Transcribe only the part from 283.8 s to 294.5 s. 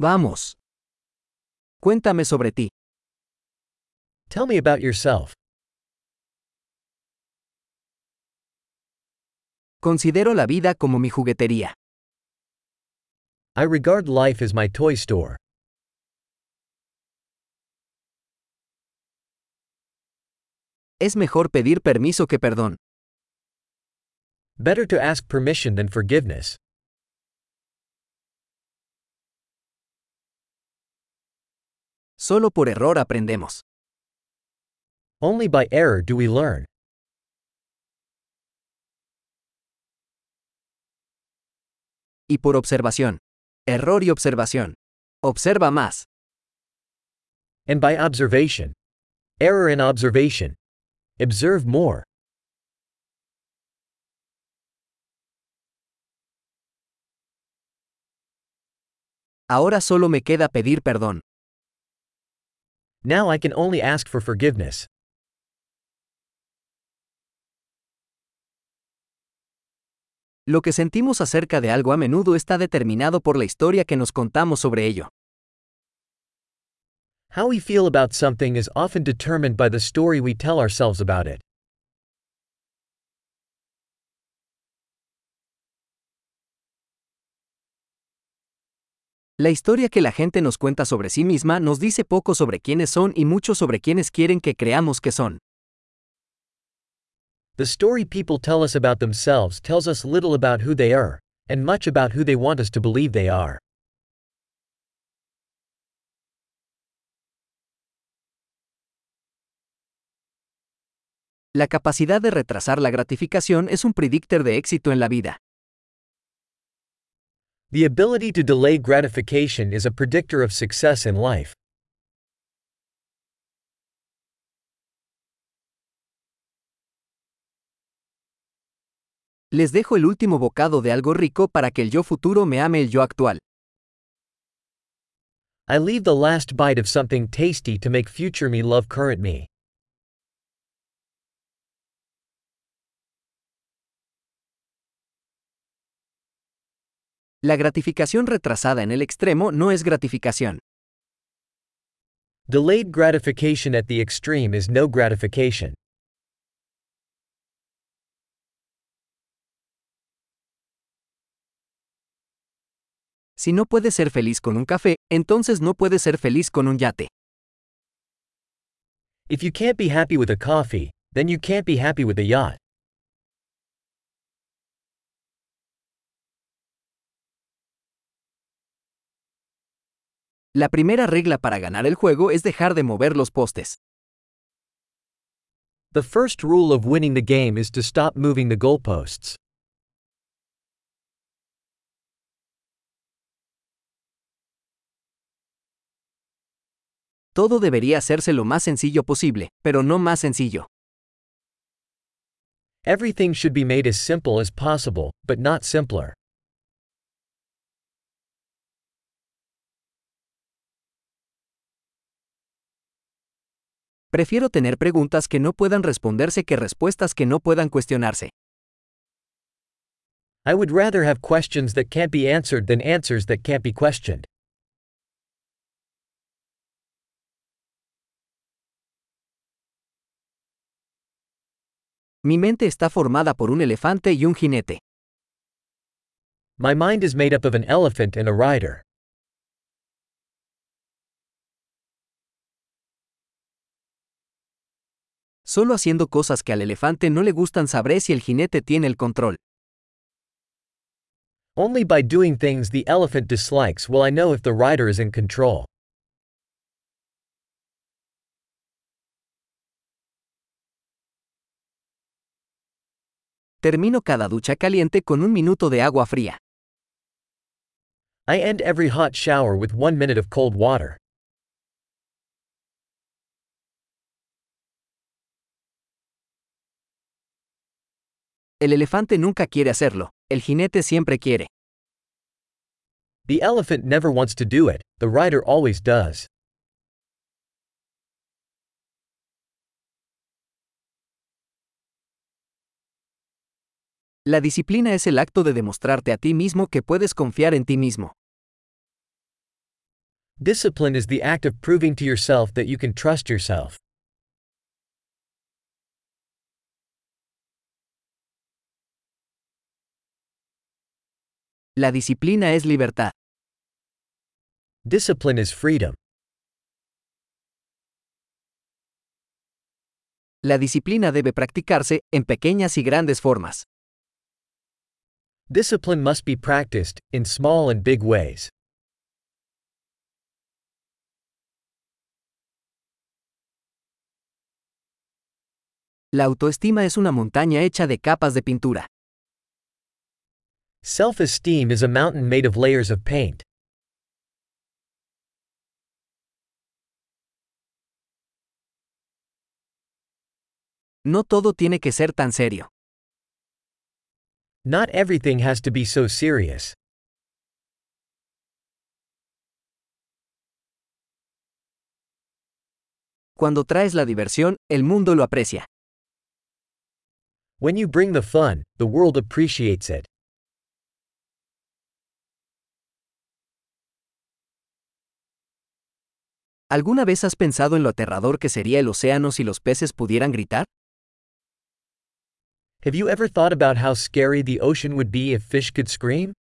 never wants to do it, the rider always does. La